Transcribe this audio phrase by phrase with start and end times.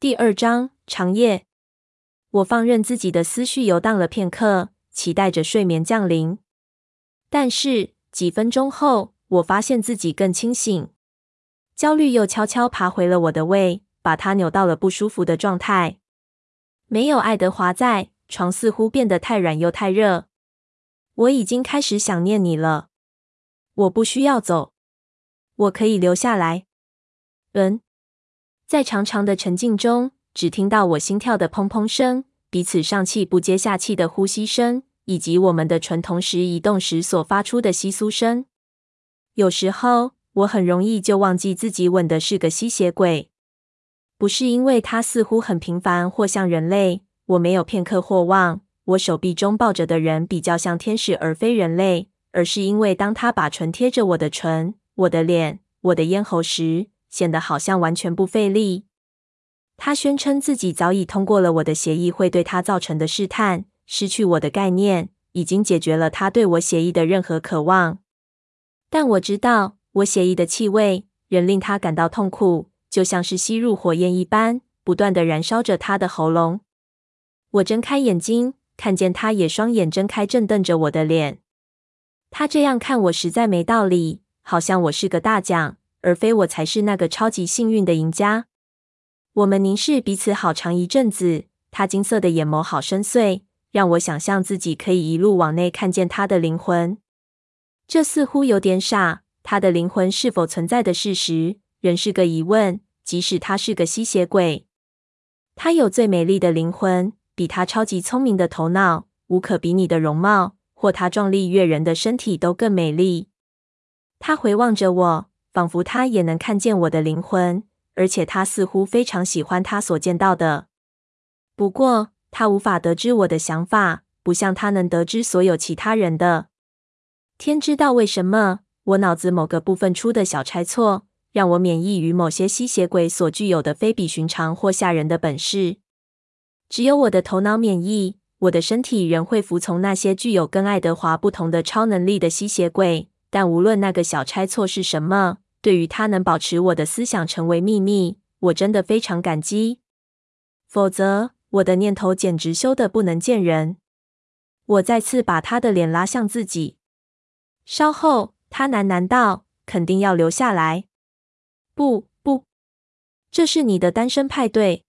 [0.00, 1.44] 第二章长夜。
[2.30, 6.38] 我放任自己的思绪游荡了片刻，期待着睡眠降临。
[7.28, 10.88] 但是几分钟后，我发现自己更清醒，
[11.76, 15.98] 焦虑又悄悄爬回了我的胃，把它扭到了不舒服的状态。
[16.86, 20.28] 没有爱德华在，床似乎变得太软又太热。
[21.12, 22.88] 我已经开始想念你了。
[23.74, 24.72] 我不需要走，
[25.56, 26.64] 我可以留下来。
[27.52, 27.82] 嗯。
[28.70, 38.44] 在长长的沉静中，只听到我心跳的砰砰声，彼此上气不接下气的呼吸声，以及我们的唇同时移动时所发出的窸窣声。
[39.34, 43.32] 有时候，我很容易就忘记自己吻的是个吸血鬼，
[44.16, 58.86] 不是因为他似乎很平凡或像人类，我没有片刻或忘，我手臂中抱着的人比较像天使而非人类，而是因为当他把唇贴着我的唇、我的脸、我的咽喉时，显得好像完全不费力。
[59.76, 67.98] 他宣称自己早已通过了我的协议会对他造成的试探，失去我的概念，已经解决了他对我协议的任何渴望。
[68.88, 76.60] 但我知道，我协议的气味仍令他感到痛苦，就像是吸入火焰一般，不断地燃烧着他的喉咙。
[77.52, 81.38] 我睁开眼睛，看见他也双眼睁开，正瞪着我的脸。
[82.30, 85.78] 他这样看我实在没道理，好像我是个大奖。
[86.02, 88.46] 而非我才是那个超级幸运的赢家。
[89.34, 96.98] 我们凝视彼此好长一阵子，他金色的眼眸好深邃，让我想象自己可以一路往内看见他的灵魂。
[97.86, 102.80] 这似乎有点傻，他的灵魂是否存在的事实仍是个疑问。
[103.02, 104.66] 即使他是个吸血鬼，
[105.56, 113.28] 他有最美丽的灵魂，比他超级聪明的头脑，无可比拟的容貌，或他壮丽悦人的身体都更美丽。
[114.20, 115.29] 他回望着我。
[115.60, 117.62] 仿佛他也能看见我的灵魂，
[117.94, 120.68] 而且他似乎非常喜欢他所见到的。
[121.54, 126.46] 不过，他无法得知我的想法，不像他能得知所有其他人的。
[127.36, 135.76] 天知道为什么，我脑子某个部分出的小差错，让我免疫于某些吸血鬼所具有的非比寻常或吓人的本事。
[136.70, 143.10] 只有我的头脑免疫，我的身体仍会服从那些具有跟爱德华不同的超能力的吸血鬼。
[143.32, 149.80] 但无论那个小差错是什么，对于他能保持我的思想成为秘密，我真的非常感激。
[150.66, 153.76] 否则，我的念头简直羞得不能见人。
[154.64, 156.76] 我再次把他的脸拉向自己。
[157.64, 160.86] 稍后，他喃喃道：“肯定要留下来。
[161.74, 162.44] ”“不，不，
[163.30, 164.84] 这是你的单身派对，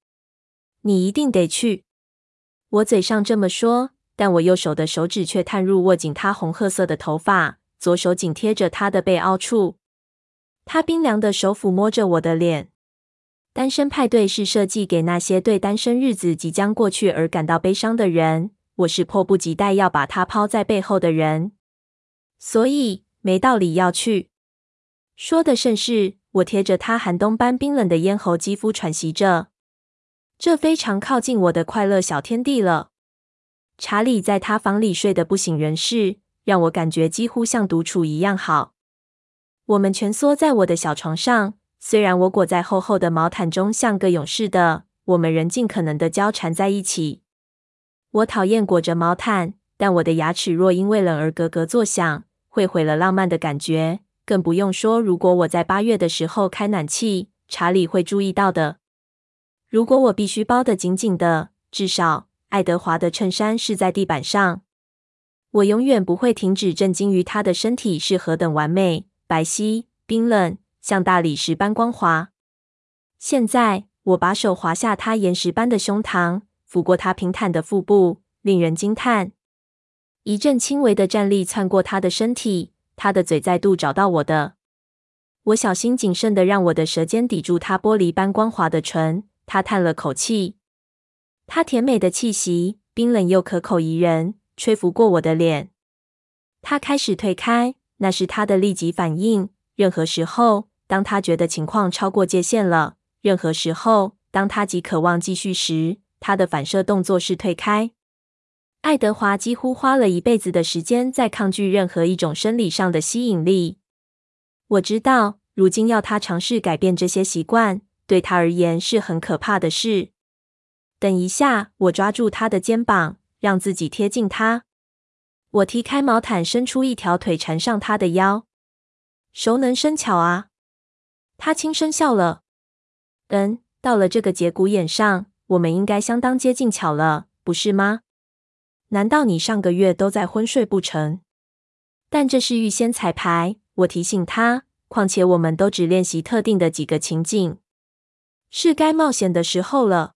[0.81, 1.83] 你一定得去。”
[2.69, 7.57] 我嘴上这么说，但我右手的手指却探入握紧他红褐色的头发。
[7.79, 9.77] 左手紧贴着他的背凹处，
[10.73, 12.69] 他冰凉的手抚摸着我的脸。
[13.51, 18.51] 单身派对是设计给那些对单身日子即将过去而感到悲伤的人。
[18.75, 21.51] 我是迫不及待要把他抛在背后的人，
[22.39, 24.29] 所以没道理要去。
[25.17, 29.49] 说的甚是，我贴着他寒冬般冰冷的咽喉肌肤喘息着，
[30.38, 32.91] 这非常靠近我的快乐小天地了。
[33.77, 36.19] 查理在他房里睡得不省人事。
[36.45, 38.73] 让我感觉几乎像独处一样好。
[39.66, 47.22] 我们蜷缩在我的小床上，虽然我裹在厚厚的毛毯中，像个勇士的，我们仍尽可能的交缠在一起。
[48.11, 54.00] 我讨厌裹着毛毯，但我的牙齿若因为冷而咯咯作响，会毁了浪漫的感觉。
[54.25, 58.77] 更不用说，如果我在八月的时候开暖气，查理会注意到的。
[59.69, 64.61] 如果我必须包得紧紧的，至少爱德华的衬衫是在地板上。
[65.51, 72.34] 我永远不会停止震惊于他的身体是何等完美、白皙、冰冷，像大理石般光滑。
[73.18, 79.31] 现在，我把手滑下他岩石般的胸膛，抚过他平坦的腹部，令人惊叹。
[80.24, 84.56] 一阵轻微的战栗窜过他的身体，他的嘴再度找到我的。
[85.44, 89.24] 我小心谨慎的让我的舌尖抵住他玻璃般光滑的唇。
[89.46, 90.58] 他叹了口气，
[91.48, 94.34] 他甜美的气息，冰冷又可口宜人。
[94.57, 95.69] 吹拂过我的脸，
[96.62, 99.50] 他开始退开，那是他的立即反应。
[99.75, 107.92] 任何时候，当他觉得情况超过界限了；任何时候，当他极渴望继续时，他的反射动作是退开。
[108.81, 113.77] 爱德华几乎花了一辈子的时间在抗拒任何一种生理上的吸引力。
[114.68, 120.09] 我知道，如今要他尝试改变这些习惯，对他而言是很可怕的事。
[121.00, 123.18] 等一下，我抓住他的肩膀。
[123.42, 124.65] 让自己贴近他，
[125.51, 128.45] 我踢开毛毯，伸出一条腿缠上他的腰。
[129.33, 130.48] 熟能生巧啊！
[131.38, 132.44] 他轻声笑了。
[133.27, 138.01] 嗯，到了这个节骨眼上，我们应该相当接近巧了，不是吗？
[138.89, 141.19] 难道你上个月都在昏睡不成？
[142.09, 144.63] 但这是预先彩排，我提醒他。
[144.88, 147.57] 况且我们都只练习特定的几个情景，
[148.50, 150.15] 是该冒险的时候了。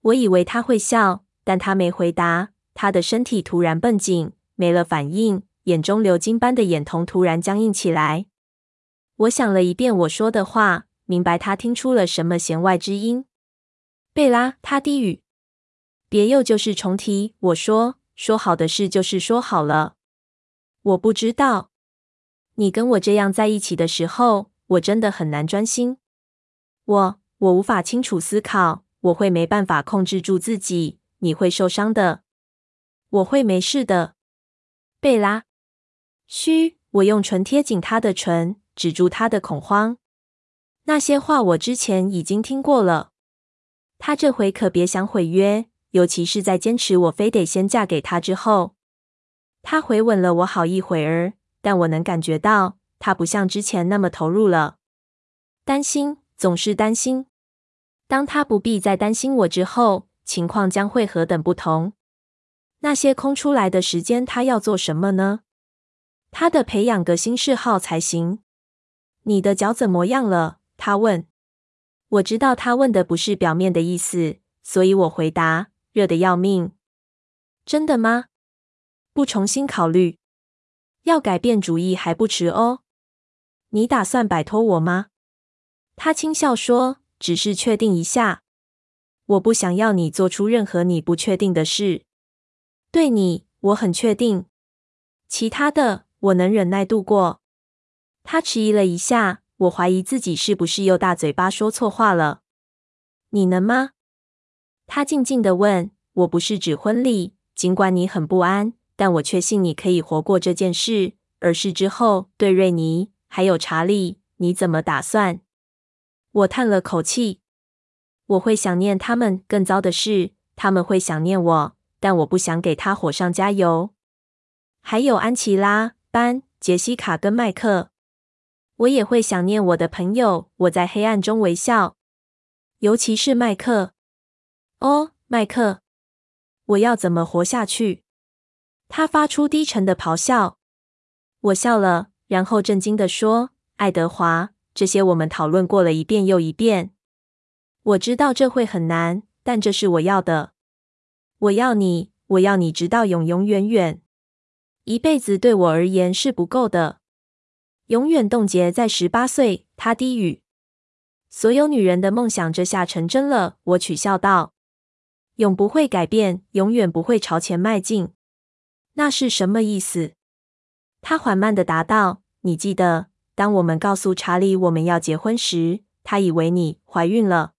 [0.00, 2.50] 我以为他会笑，但他没回答。
[2.74, 8.26] 他的身体突然绷紧，没了反应，眼中流金般的眼瞳突然僵硬起来。
[9.16, 13.26] 我想了一遍我说的话，明白他听出了什么弦外之音。
[14.12, 15.22] 贝拉，他低语
[16.08, 19.96] ：“别又旧事重提。”我说：“说好的事就是说好了。”
[20.82, 21.70] 我不知道。
[22.56, 25.98] 你跟我这样在一起的时候，我真的很难专心。
[26.84, 30.98] 我我无法清楚思考，我会没办法控制住自己。
[31.18, 32.22] 你会受伤的，
[33.08, 34.13] 我会没事的。
[35.04, 35.42] 贝拉，
[36.26, 36.78] 嘘！
[36.92, 39.98] 我用唇贴紧他的唇，止住他的恐慌。
[40.84, 43.10] 那些话我之前已经听过了。
[43.98, 48.76] 他这回可别想毁约，尤其是在坚持我非得先嫁给他之后。
[49.60, 51.34] 他回吻了我好一会儿。
[51.60, 54.78] 但我能感觉到，他不像之前那么投入了。
[55.66, 57.26] 担心，总是担心。
[58.08, 61.92] 当他不必再担心我之后，情况将会何等不同？
[62.84, 65.40] 那些空出来的时间，他要做什么呢？
[66.30, 68.40] 他得培养个新嗜好才行。
[69.22, 70.58] 你的脚怎么样了？
[70.76, 71.26] 他问。
[72.08, 76.72] 我知道他问的不是表面的意思，所以我回答：热得要命。
[77.64, 78.26] 真的吗？
[79.14, 80.18] 不重新考虑？
[81.04, 82.80] 要改变主意还不迟哦。
[83.70, 85.06] 你打算摆脱我吗？
[85.96, 88.42] 他轻笑说：“只是确定一下。
[89.24, 92.04] 我不想要你做出任何你不确定的事。
[92.94, 94.44] 对你，我很确定。
[95.26, 97.40] 其他的，我能忍耐度过。”
[98.22, 102.42] 他迟疑了一下，我怀疑自己是不是又大嘴巴说错话了。
[103.30, 103.90] 你能吗？
[104.86, 105.90] 他静静地问。
[106.12, 108.74] 我不是指婚礼，尽管你很不安。
[108.94, 111.14] 但我确信你可以活过这件事。
[111.40, 115.40] 而是之后，对瑞尼还有查理，你怎么打算？
[116.30, 117.40] 我叹了口气。
[118.26, 119.42] 我会想念他们。
[119.48, 121.76] 更糟的是，他们会想念我。
[122.04, 123.94] 但我不想给他火上加油。
[124.82, 127.88] 还有安琪拉、班、杰西卡跟麦克，
[128.76, 130.50] 我也会想念我的朋友。
[130.54, 131.96] 我在黑暗中微笑，
[132.80, 133.94] 尤其是麦克。
[134.80, 135.80] 哦，麦克，
[136.66, 138.02] 我要怎么活下去？
[138.88, 140.58] 他发出低沉的咆哮，
[141.40, 146.90] 我笑了，然后震惊地说：“爱德华，这些我们讨论过了一遍又一遍。
[147.82, 150.52] 我知道这会很难，但这是我要的。
[151.44, 154.00] 我要你，我要你直到永永远远。
[154.84, 157.00] 一辈子对我而言是不够的，
[157.88, 160.40] 永远冻结在十八岁。”他低语。
[161.28, 164.54] 所有女人的梦想这下成真了，我取笑道
[165.36, 168.10] ：“永不会改变，永远不会朝前迈进。”
[168.94, 170.12] 那是什么意思？
[171.02, 177.52] 他缓慢地答道：“你记得，当我们告诉查理我们要结婚时，他以为你怀孕了，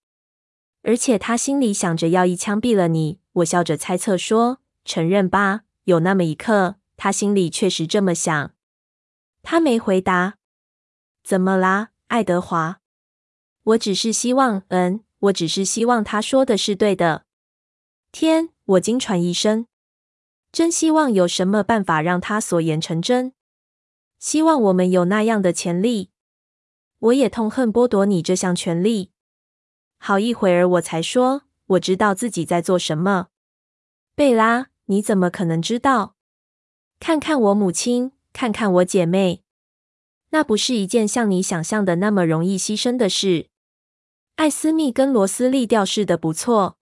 [0.81, 8.51] 而且他心里想着要一枪毙了你。”我笑着猜测说：“承认吧，有那么一刻，他心里确实这么想。”
[9.43, 10.37] 他没回答。
[11.23, 12.79] 怎么啦，爱德华？
[13.63, 17.25] 我只是希望，嗯，我只是希望他说的是对的。
[18.11, 19.67] 天，我惊喘一声。
[20.51, 23.33] 真希望有什么办法让他所言成真。
[24.17, 26.11] 希望我们有那样的潜力。
[26.99, 29.11] 我也痛恨剥夺你这项权利。
[29.97, 33.27] 好一会儿，我才说我知道自己在做什么。
[34.15, 36.15] 贝拉，你怎么可能知道？
[36.99, 39.43] 看看我母亲，看看我姐妹，
[40.29, 43.49] 那不是一件像你想象的那么容易牺牲的事。
[44.35, 46.77] 艾斯密跟罗斯利调试的不错。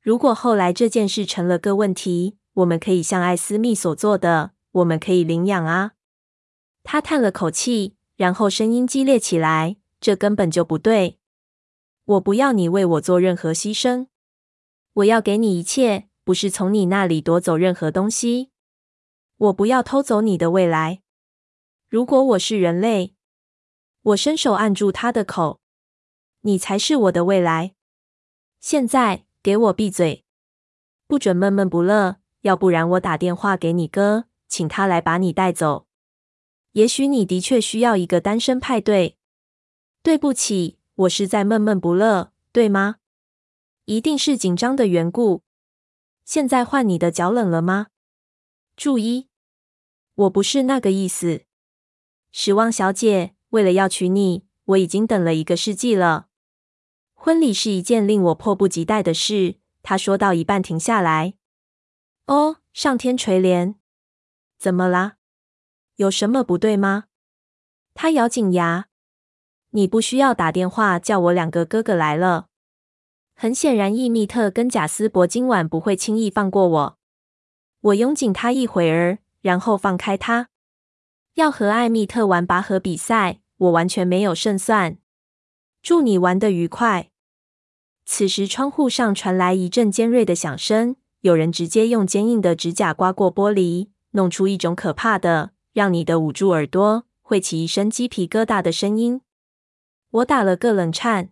[0.00, 5.92] 如果后来这件事成了个问题，我们可以像艾斯密所做的，我们可以领养啊。
[6.84, 11.18] 他叹了口气，然后声音激烈起来：“这根本就不对！
[12.06, 14.06] 我不要你为我做任何牺牲，
[14.94, 18.50] 我要给你一切，不是从你那里夺走任何东西。
[19.36, 21.02] 我不要偷走你的未来。
[21.88, 23.14] 如果我是人类，
[24.02, 25.60] 我伸手按住他的口，
[26.40, 27.74] 你才是我的未来。
[28.60, 30.24] 现在给我闭嘴，
[31.06, 35.88] 不准闷闷不乐。”要不然，我打电话给你哥，请他来把你带走。
[36.72, 39.16] 也许你的确需要一个单身派对。
[40.00, 42.96] 对不起，我是在闷闷不乐，对吗？
[43.84, 45.42] 一定是紧张的缘故。
[46.24, 47.88] 现在换你的脚冷了吗？
[48.76, 49.28] 注意，
[50.14, 51.44] 我不是那个意思。
[52.32, 56.28] 史旺小姐，为了要娶你，我已经等了一个世纪了。
[57.12, 59.56] 婚礼是一件令我迫不及待的事。
[59.82, 61.34] 他说到一半停下来。
[62.26, 63.74] 哦，上天垂怜！
[64.58, 65.18] 怎么啦？
[65.96, 67.04] 有什么不对吗？
[67.92, 68.88] 他咬紧牙。
[69.76, 72.46] 你不需要打电话叫我两个哥哥来了。
[73.34, 76.98] 很显然，伊密特跟贾斯伯今晚不会轻易放过我。
[77.82, 80.48] 我拥紧他一会儿，然后放开他。
[81.34, 84.96] 要和艾密特玩拔河比赛，我完全没有胜算。
[85.82, 87.10] 祝你玩得愉快。
[88.06, 99.20] 此时，窗户上传来一阵尖锐的响声，有人直接用坚硬的指甲刮过玻璃，弄出一种可怕的、让你的捂住耳朵、会起一身鸡皮疙瘩的声音。
[100.10, 101.30] 我打了个冷颤。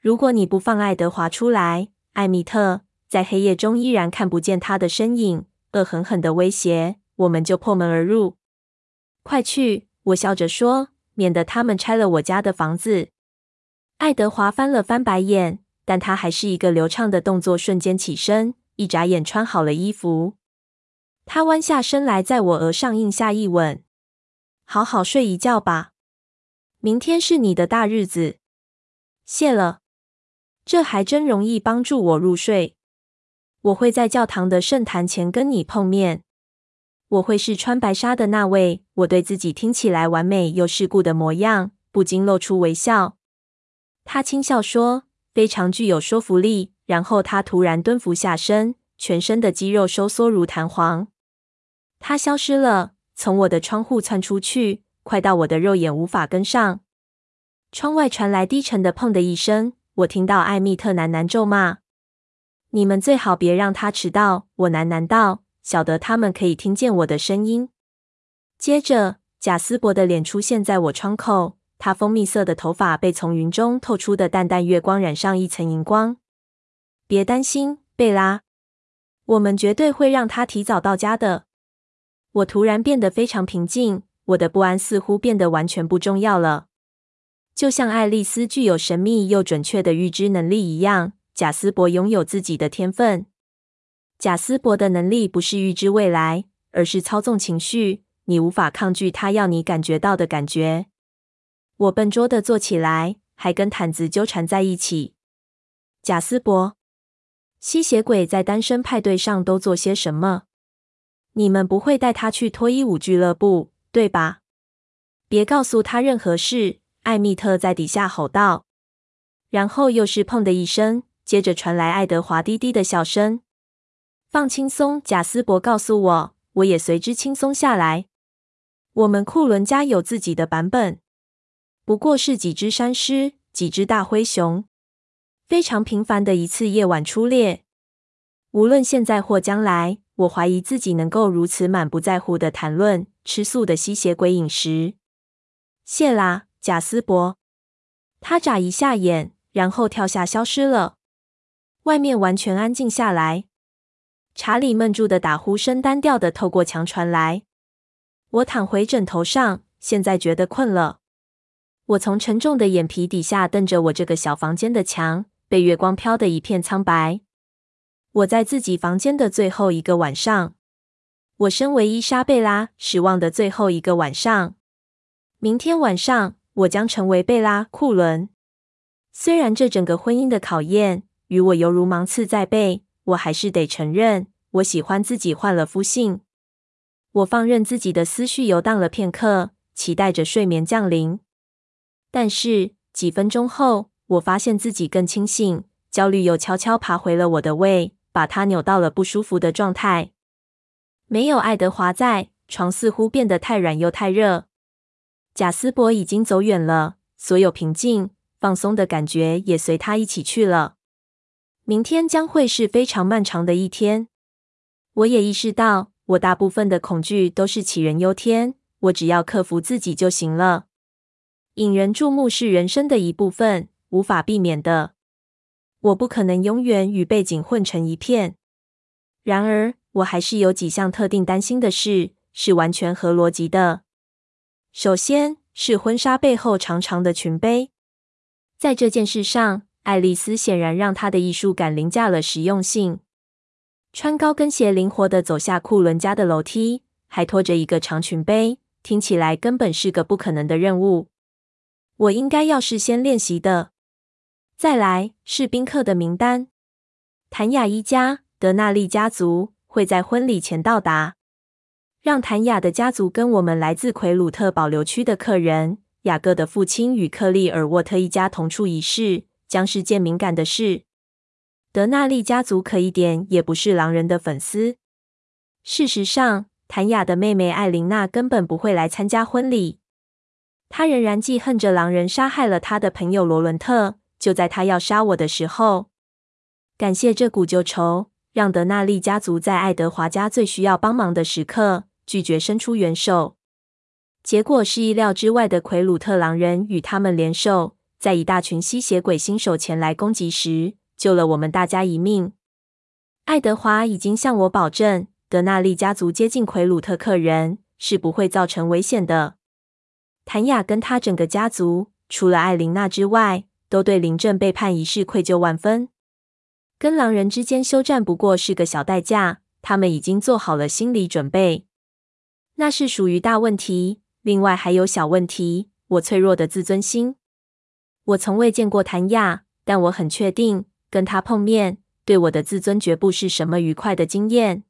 [0.00, 8.36] 如果你不放爱德华出来，艾米特，在黑夜中依然看不见他的身影，恶狠狠的威胁，我们就破门而入。
[9.22, 9.88] 快去！
[10.04, 13.10] 我笑着说，免得他们拆了我家的房子。
[13.98, 20.36] 爱德华翻了翻白眼，但他还是一个流畅的动作，瞬间起身，一眨眼穿好了衣服。
[21.26, 23.84] 他弯下身来，在我额上印下一吻。
[24.64, 25.89] 好好睡一觉吧，
[26.82, 28.38] 明天是你的大日子。
[29.26, 29.80] 谢了。
[30.64, 32.74] 这还真容易帮助我入睡。
[33.60, 36.22] 我会在教堂的圣坛前跟你碰面。
[37.08, 38.82] 我会是穿白纱的那位。
[38.94, 43.18] 我对自己听起来完美又世故的模样不禁露出微笑。
[44.04, 51.08] 他轻笑说：“非常具有说服力。”然后他突然蹲伏下身，全身的肌肉收缩如弹簧。
[51.98, 56.80] 他消失了，从我的窗户窜出去，快到我的肉眼无法跟上。
[57.72, 59.74] 窗外传来低沉的“砰”的一声。
[59.94, 61.78] 我听到艾密特喃喃咒骂
[62.70, 67.68] ：“你们最好别让他迟到。”我喃喃道：“晓得他们可以听见我的声音。”
[68.58, 76.16] 接着，贾斯伯的脸出现在我窗口，他蜂蜜色的头发被从云中透出的淡淡月光染上一层银光。
[77.06, 78.42] 别担心，贝拉，
[79.26, 81.44] 我们绝对会让他提早到家的。
[82.32, 86.66] 我突然变得非常平静，我的不安似乎变得完全不重要了。
[87.54, 93.26] 就像爱丽丝具有神秘又准确的预知能力一样，贾斯伯拥有自己的天分。
[94.18, 98.02] 贾斯伯的能力不是预知未来，而是操纵情绪。
[98.26, 100.86] 你无法抗拒他要你感觉到的感觉。
[101.76, 105.14] 我笨拙地坐起来，还跟毯子纠缠在一起。
[106.02, 106.76] 贾斯伯，
[107.58, 110.42] 吸血鬼在单身派对上都做些什么？
[111.32, 114.40] 你们不会带他去脱衣舞俱乐部，对吧？
[115.28, 116.80] 别告诉他任何事。
[117.02, 118.66] 艾米特在底下吼道，
[119.48, 123.40] 然后又是“砰”的一声，接着传来爱德华低低的笑声。
[124.28, 128.04] 放轻松，贾斯伯告诉我，我也随之轻松下来。
[128.92, 131.00] 我们库伦家有自己的版本，
[131.86, 134.66] 不过是几只山狮，几只大灰熊，
[135.48, 137.64] 非常平凡的一次夜晚出猎。
[138.50, 144.94] 无论现在或将来，我怀疑自己能够如此满不在乎的谈论吃素的吸血鬼饮食。
[145.84, 146.46] 谢啦。
[146.60, 147.38] 贾斯伯，
[148.20, 150.96] 他眨一下眼，然后跳下，消失了。
[151.84, 153.46] 外面完全安静下来。
[154.34, 157.44] 查理闷住的打呼声单调的透过墙传来。
[158.28, 161.00] 我躺回枕头上，现在觉得困了。
[161.86, 167.22] 我从沉重的眼皮底下瞪着我这个小房间的墙，被月光飘得一片苍白。
[168.12, 170.54] 我在自己房间的最后一个晚上，
[171.36, 174.54] 我身为伊莎贝拉失望的最后一个晚上。
[175.38, 176.36] 明天晚上。
[176.52, 178.28] 我将成为贝拉·库伦。
[179.12, 186.20] 虽然这整个婚姻的考验与我犹如芒刺在背，我还是得承认，我喜欢自己换了夫姓。
[187.12, 191.20] 我放任自己的思绪游荡了片刻，期待着睡眠降临。
[192.10, 200.12] 但是几分钟后，我发现自己更清醒，焦虑又悄悄爬回了我的胃，把它扭到了不舒服的状态。
[201.06, 204.46] 没有爱德华在，床似乎变得太软又太热。
[205.34, 210.76] 贾斯伯已经走远了，所有平静、放松的感觉也随他一起去了。
[211.64, 214.08] 明天将会是非常漫长的一天。
[214.94, 220.66] 我也意识到，我大部分的恐惧都是杞人忧天，我只要克服自己就行了。
[221.54, 224.94] 引人注目是人生的一部分，无法避免的。
[225.80, 228.36] 我不可能永远与背景混成一片。
[229.22, 233.82] 然而，我还是有几项特定担心的事，是完全合逻辑的。
[234.72, 237.70] 首先是婚纱背后长长的裙摆，
[238.58, 243.00] 在这件事上，爱丽丝显然让她的艺术感凌驾了实用性。
[243.92, 251.08] 穿高跟鞋灵活地走下库伦家的楼梯，还拖着一个长裙杯，听起来根本是个不可能的任务。
[251.96, 253.72] 我应该要事先练习的。
[254.60, 256.48] 再来是宾客的名单：
[257.30, 261.16] 谭雅一家、德纳利家族会在婚礼前到达。
[262.02, 270.82] 让谭雅的家族跟我们来自奎鲁特保留区的客人雅各的父亲与克利尔沃特一家同处一室，将是件敏感的事。
[271.72, 274.76] 德纳利家族可一点也不是狼人的粉丝。
[275.62, 279.78] 事实上，谭雅的妹妹艾琳娜根本不会来参加婚礼。
[280.68, 283.99] 她仍然记恨着狼人杀害了她的朋友罗伦特。
[284.20, 285.88] 就在他要杀我的时候，
[286.78, 293.36] 感谢这股旧仇，让德纳利家族在爱德华家最需要帮忙的时刻拒绝伸出援手。
[294.22, 302.32] 结果是意料之外的，奎鲁特狼人与他们联手，在一大群吸血鬼新手前来攻击时，救了我们大家一命。
[303.24, 309.36] 爱德华已经向我保证，德纳利家族接近奎鲁特客人是不会造成危险的。
[310.26, 315.88] 谭雅跟他整个家族，除了艾琳娜之外，都对临阵背叛一事愧疚万分。
[316.78, 321.64] 跟狼人之间休战不过是个小代价，他们已经做好了心理准备。
[322.56, 324.02] 那是属于大问题。
[324.22, 327.16] 另外还有小问题，我脆弱的自尊心。
[328.04, 334.64] 我从未见过谭雅，但我很确定跟他碰面，对我的自尊绝不是什么愉快的经验。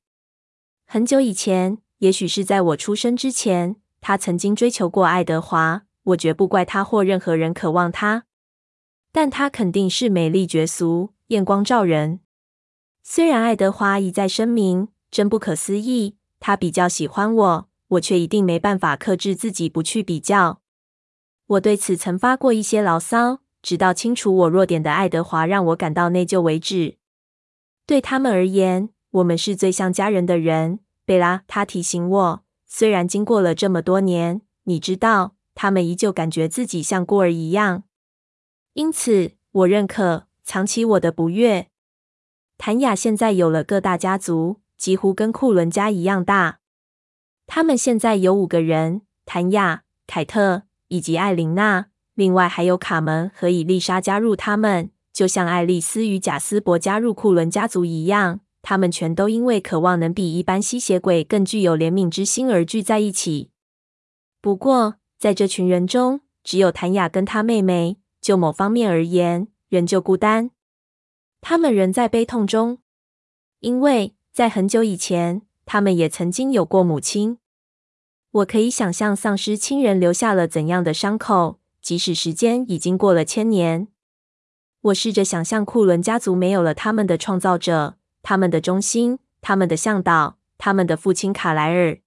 [0.86, 5.82] 很久以前，也许是在我出生之前，他曾经追求过爱德华。
[6.04, 8.24] 我绝不怪他或任何人渴望他。
[9.12, 12.20] 但她肯定是美丽绝俗、艳光照人。
[13.02, 20.60] 虽然爱德华一再声明，真不可思议，他比较喜欢我，我却一定没办法克制自己不去比较。
[21.46, 26.96] 我对此曾发过一些牢骚，直到清楚我弱点的爱德华让我感到内疚为止。
[27.86, 30.78] 对他们而言，我们是最像家人的人。
[31.04, 37.82] 贝拉，他提醒我，虽然经过了这么多年，你知道，他们依旧感觉自己像孤儿一样。
[38.74, 41.68] 因此，我认可藏起我的不悦。
[42.56, 46.60] 谭雅现在有了个大家族，几乎跟库伦家一样大。
[47.46, 58.40] 他们现在有五个人：谭雅、凯特以及艾琳娜，另外还有卡门和伊丽莎加入他们，就像爱丽丝与贾斯伯加入库伦家族一样。
[58.62, 63.50] 他们全都因为渴望能比一般吸血鬼更具有怜悯之心而聚在一起。
[64.42, 67.99] 不过，在这群人中，只有谭雅跟她妹妹。
[68.20, 70.50] 就某方面而言，仍旧孤单。
[71.40, 72.78] 他们仍在悲痛中，
[73.60, 77.38] 因为在很久以前，他们也曾经有过母亲。
[78.30, 83.88] 我可以想象丧失亲人留下了怎样的伤口，即使时间已经过了千年。
[84.82, 91.98] 我试着想象库伦家族没有了他们的创造者、他们的中心、他们的向导、他们的父亲卡莱尔。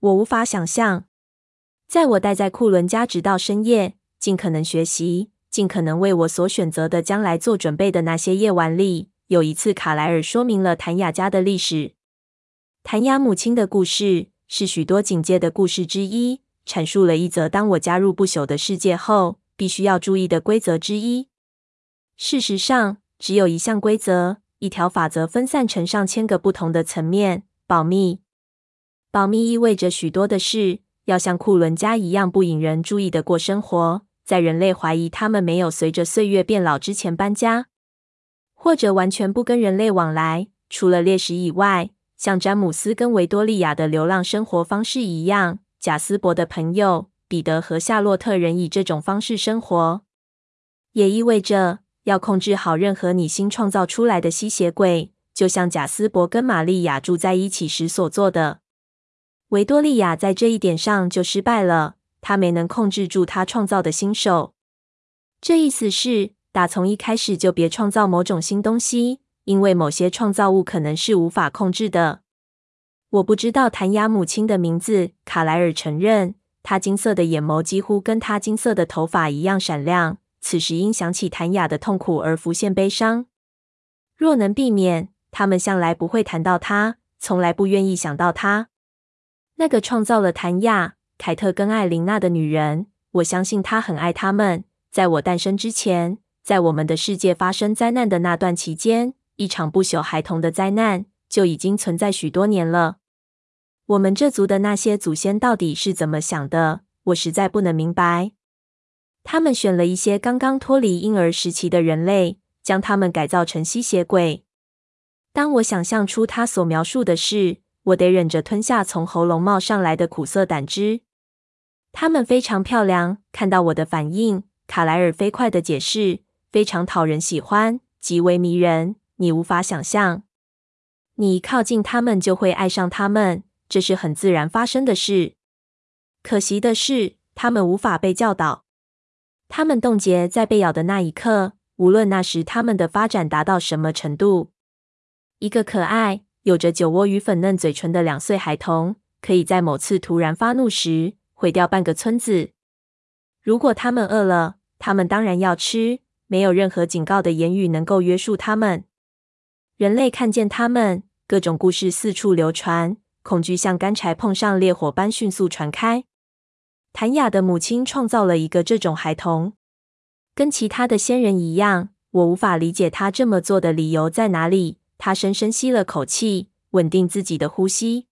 [0.00, 1.04] 我无法想象，
[1.86, 3.94] 在我待在库伦家直到深夜。
[4.20, 11.94] 尽可能学习，尽可能为我所选择的将来做准备的那些夜晚里，有一次卡莱尔说明了谭雅家的历史。
[12.82, 21.28] 谭雅母亲的故事是许多警戒的故事之一，阐述了一则当我加入不朽的世界后必须要注意的规则之一。
[22.18, 28.20] 事实上，只有一项规则，一条法则分散成上千个不同的层面：保密。
[29.10, 34.02] 保密意味着许多的事要像库伦家一样不引人注意的过生活。
[34.30, 37.66] 在人类怀疑他们没有随着岁月变老之前搬家，
[38.54, 50.02] 或者完全不跟人类往来，除了猎食以外，像詹姆斯跟维多利亚的流浪生活方式一样，贾斯伯的朋友彼得和夏洛特人以这种方式生活，
[50.92, 58.60] 也意味着要控制好任何你新创造出来的吸血鬼，就像贾斯伯跟玛利亚住在一起时所做的。
[59.48, 61.96] 维多利亚在这一点上就失败了。
[62.20, 64.54] 他没能控制住他创造的新手，
[65.40, 72.20] 这意思是打从一开始就别创造某种新东西，因为某些创造物可能是无法控制的。
[73.10, 75.10] 我不知道谭雅母亲的名字。
[75.24, 80.18] 卡莱尔承认，他金色的眼眸几乎跟他金色的头发一样闪亮。
[80.40, 83.26] 此时因想起谭雅的痛苦而浮现悲伤。
[84.16, 88.68] 若能避免，他们向来不会谈到他，从来不愿意想到他。
[89.56, 90.94] 那个创造了谭雅。
[91.20, 94.64] 凯特跟艾琳娜的女人，我相信她很爱他们。
[94.90, 102.96] 在我诞生之前，在我们的世界发生灾难的那段期间，一场不朽孩童的灾难就已经存在许多年了。
[103.84, 106.80] 我们这族的那些祖先到底是怎么想的？
[107.04, 108.32] 我实在不能明白。
[109.22, 114.46] 他们选了一些刚刚脱离婴儿时期的人类，将他们改造成吸血鬼。
[115.34, 121.02] 当我想象出他所描述的事，我得忍着吞下从喉咙冒上来的苦涩胆汁。
[121.92, 123.18] 他们非常漂亮。
[123.32, 130.22] 看到我的反应，卡莱尔飞快地解释：“非常讨人喜欢，极为迷人，你无法想象。
[131.16, 135.34] 你一靠近他们就会爱上他们，这是很自然发生的事。
[136.22, 138.64] 可惜的是，他们无法被教导。
[139.48, 144.52] 他们冻结在被咬的那一刻，无论那时他们的发展达到什么程度。
[145.40, 152.50] 一个可爱、有着酒窝与粉嫩嘴唇的两岁孩童，可以在某次突然发怒时毁掉半个村子。
[153.40, 158.84] 如果他们饿了，他们当然要吃，没有任何警告的言语能够约束他们。
[159.78, 161.02] 人类看见他们。
[161.26, 166.04] 各种故事四处流传，恐惧像干柴碰上烈火般迅速传开。
[166.92, 169.54] 谭雅的母亲创造了一个这种孩童，
[170.34, 174.76] 跟其他的仙人一样，我无法理解他这么做的理由在哪里。
[174.98, 178.08] 他深深吸了口气，稳定自己的呼吸。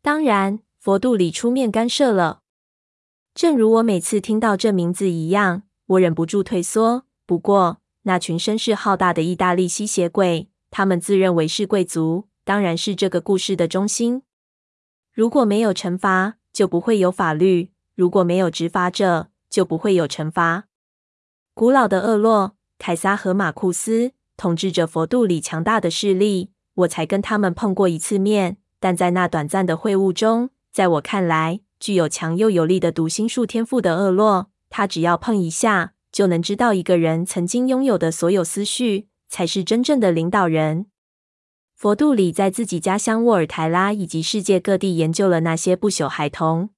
[0.00, 2.40] 当然，佛度里出面干涉了。
[3.34, 7.04] 正如我每次听到这名字一样，我忍不住退缩。
[7.26, 10.48] 不过，那群声势浩大的意大利吸血鬼。
[10.70, 14.22] 他们自认为是贵族，当然是这个故事的中心。
[15.12, 20.68] 如果没有惩罚，就不会有法律；如果没有执法者，就不会有惩罚。
[21.52, 26.52] 古老的厄洛、凯撒和马库斯统治着佛度里强大的势力。
[26.76, 39.08] 我才跟他们碰过一次面，但在那短暂的会晤中，在我看来，具有强又有力的读心术天赋的厄洛，他只要碰一下，就能知道一个人曾经拥有的所有思绪。
[39.28, 40.86] 才是真正的领导人。
[41.74, 46.70] 佛度里在自己家乡沃尔台拉以及世界各地研究了那些不朽孩童。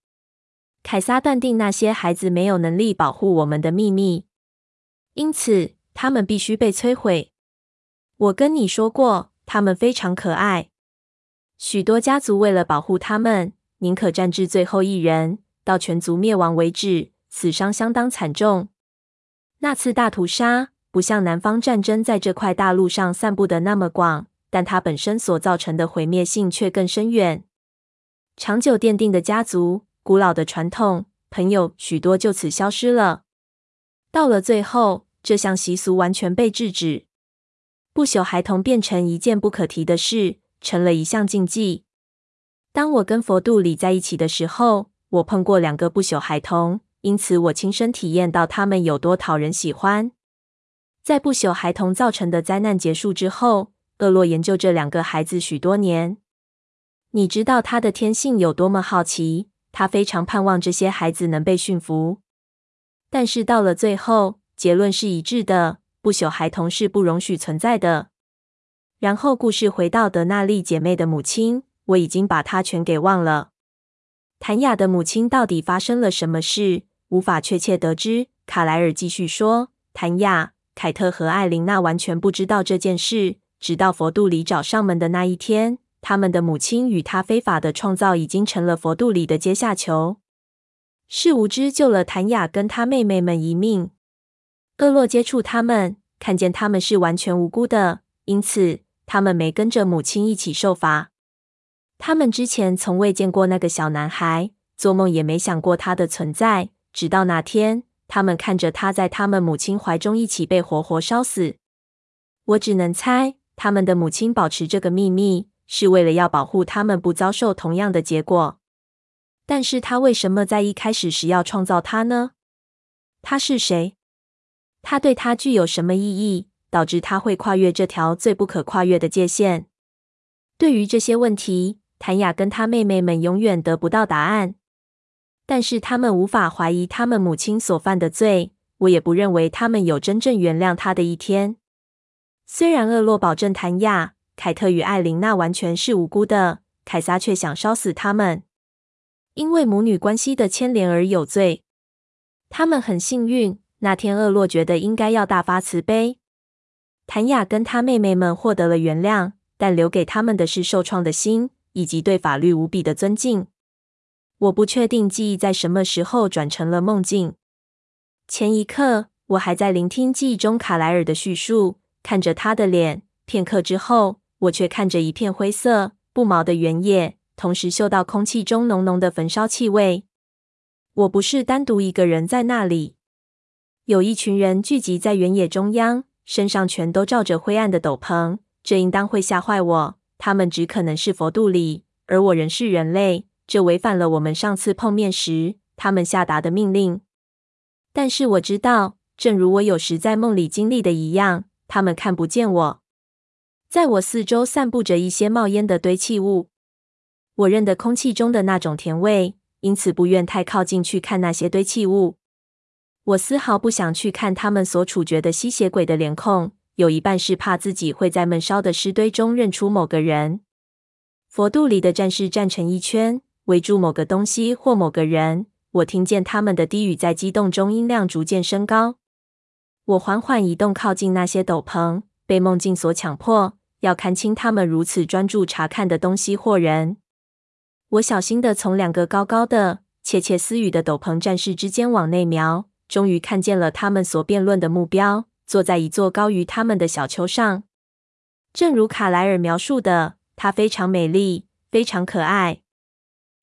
[0.83, 4.24] 凯撒断定那些孩子没有能力保护我们的秘密，
[5.14, 7.33] 因此他们必须被摧毁。
[8.16, 10.70] 我跟你说过，他们非常可爱。
[11.57, 18.69] 许多家族为了保护他们，宁可战至最后一人，到全族灭亡为止，死伤相当惨重。
[19.59, 20.71] 那次大屠杀。
[20.93, 27.45] 不像南方战争在这块大陆上散布的那么广，但它本身所造成的毁灭性却更深远。
[28.37, 33.23] 长久奠定的家族、古老的传统、朋友，许多就此消失了。
[34.11, 37.07] 到了最后，这项习俗完全被制止，
[37.93, 41.85] 不朽孩童变成一件不可提的事，成了一项禁忌。
[42.72, 50.12] 当我跟佛度里在一起的时候，我碰过两个不朽孩童，因此我亲身体验到他们有多讨人喜欢。
[51.02, 56.18] 在不朽孩童造成的灾难结束之后，厄洛研究这两个孩子许多年。
[57.11, 62.18] 你知道他的天性有多么好奇，他非常盼望这些孩子能被驯服。
[63.11, 68.11] 但是到了最后，结论是一致的：不朽孩童是不容许存在的。
[69.00, 73.50] 然后故事回到德纳利姐妹的母亲，我已经把他全给忘了。
[74.38, 78.29] 谭雅的母亲到底发生了什么事，无法确切得知。
[78.46, 90.16] 卡莱尔继续说：“谭雅。”凯特和艾琳娜完全不知道这件事，直到佛度里找上门的那一天，他们的母亲与他非法的创造已经成了佛度里的阶下囚。
[91.07, 93.90] 是无知救了谭雅跟他妹妹们一命。
[94.79, 101.11] 厄洛接触他们，看见他们是完全无辜的，因此他们没跟着母亲一起受罚。
[102.02, 107.84] 他们之前从未见过那个小男孩，做梦也没想过他的存在，直到那天。
[108.08, 111.56] 他们看着他在他们母亲怀中一起被活活烧死。
[112.46, 118.58] 我只能猜，他们的母亲保持这个秘密，是为了要保护他们不遭受同样的结果。
[119.44, 122.30] 但是他为什么在一开始时要创造他呢？
[123.20, 123.94] 他是谁？
[124.80, 129.66] 他对他具有什么意义，导致他会跨越这条最不可跨越的界限？
[130.56, 134.56] 对于这些问题，谭雅跟他妹妹们永远得不到答案。
[135.46, 141.56] 但是他们无法怀疑他们母亲所犯的罪，我也不认为他们有真正原谅他的一天。
[142.46, 148.42] 虽然厄洛保证谭雅、凯特与艾琳娜完全是无辜的，凯撒却想烧死他们，
[149.34, 151.64] 因为母女关系的牵连而有罪。
[152.48, 156.18] 他们很幸运，那天厄洛觉得应该要大发慈悲，
[157.06, 163.46] 谭雅跟她妹妹们获得了原谅，但留给他们的是受创的心以及对法律无比的尊敬。
[164.38, 167.35] 我不确定记忆在什么时候转成了梦境。
[168.26, 173.02] 前一刻，我还在聆听记忆中卡莱尔的叙述，看着他的脸。
[173.26, 180.04] 片刻之后，我却看着一片灰色不毛的原野，同时嗅到空气中浓浓的焚烧气味。
[180.94, 182.96] 我不是单独一个人在那里，
[183.85, 188.38] 有一群人聚集在原野中央，身上全都罩着灰暗的斗篷。
[188.62, 189.99] 这应当会吓坏我。
[190.20, 193.26] 他们只可能是佛度里，而我仍是人类。
[193.46, 197.00] 这违反了我们上次碰面时他们下达的命令，
[197.92, 202.83] 但是我知道正如我有时在梦里经历的一样，他们看不见我。
[203.68, 206.50] 在我四周散布着一些冒烟的堆砌物，
[207.35, 212.18] 我认得空气中的那种甜味，因此不愿太靠近去看那些堆砌物。
[213.02, 220.40] 我丝毫不想去看他们所处决的吸血鬼的脸孔，有一半是怕自己会在闷烧的尸堆中认出某个人。
[221.28, 225.46] 佛度里的战士站成一圈，围住某个东西或某个人。
[225.72, 228.96] 我听见他们的低语在激动中音量逐渐升高。
[229.85, 236.96] 我缓缓移动，靠近那些斗篷，被梦境所强迫，要看清他们如此专注查看的东西或人。
[237.90, 247.64] 我小心地从两个高高的、窃窃私语的斗篷战士之间往内瞄，终于看见了他们所辩论的目标，坐在一座高于他们的小丘上。
[248.52, 252.60] 正如卡莱尔描述的，她非常美丽，非常可爱。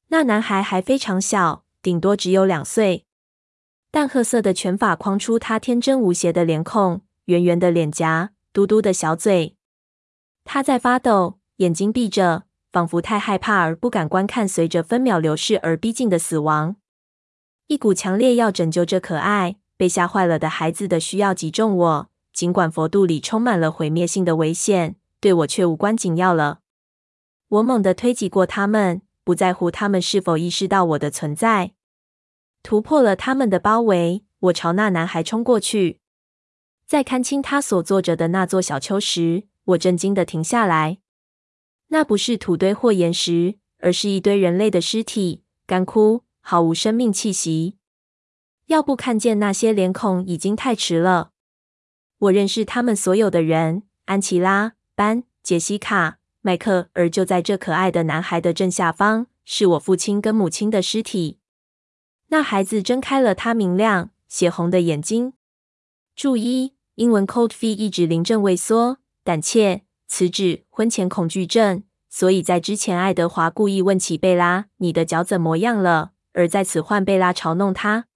[0.07, 3.03] 那男孩还非常小，顶多只有两岁。
[3.91, 9.57] 淡褐色的卷发框出他天真无邪的脸孔，圆圆的脸颊，嘟嘟的小嘴。
[10.45, 16.77] 他在发抖，眼睛闭着，仿佛太害怕而不敢观看随着分秒流逝而逼近的死亡。
[17.67, 22.09] 一股强烈要拯救这可爱、被吓坏了的孩子的需要击中我。
[22.33, 26.59] 尽管佛度里充满了毁灭性的危险，对我却无关紧要了。
[27.47, 31.71] 我猛地推挤过他们，不在乎他们是否意识到我的存在。
[32.61, 35.99] 突破了他们的包围，我朝那男孩冲过去。
[36.85, 40.99] 在看清他所坐着的那座小丘时，我震惊地停下来。
[41.87, 47.77] 那不是土堆或岩石，而是一堆人类的尸体，干枯，毫无生命气息。
[48.67, 51.31] 要不看见那些脸孔，已经太迟了。
[52.19, 61.39] 我认识他们所有的人：安琪拉、班、杰西卡、麦克，而就在这可爱的男孩的正下方，是我父亲跟母亲的尸体。
[62.27, 65.31] 那孩子睁开了他明亮、血红的眼睛。
[66.13, 71.83] 注意，英文 cold feet 意指临阵畏缩、胆怯，此指婚前恐惧症。
[72.09, 78.07] 所以在之前，爱德华故意问起贝拉：“你的脚怎么样了？”而在此换贝拉嘲弄他。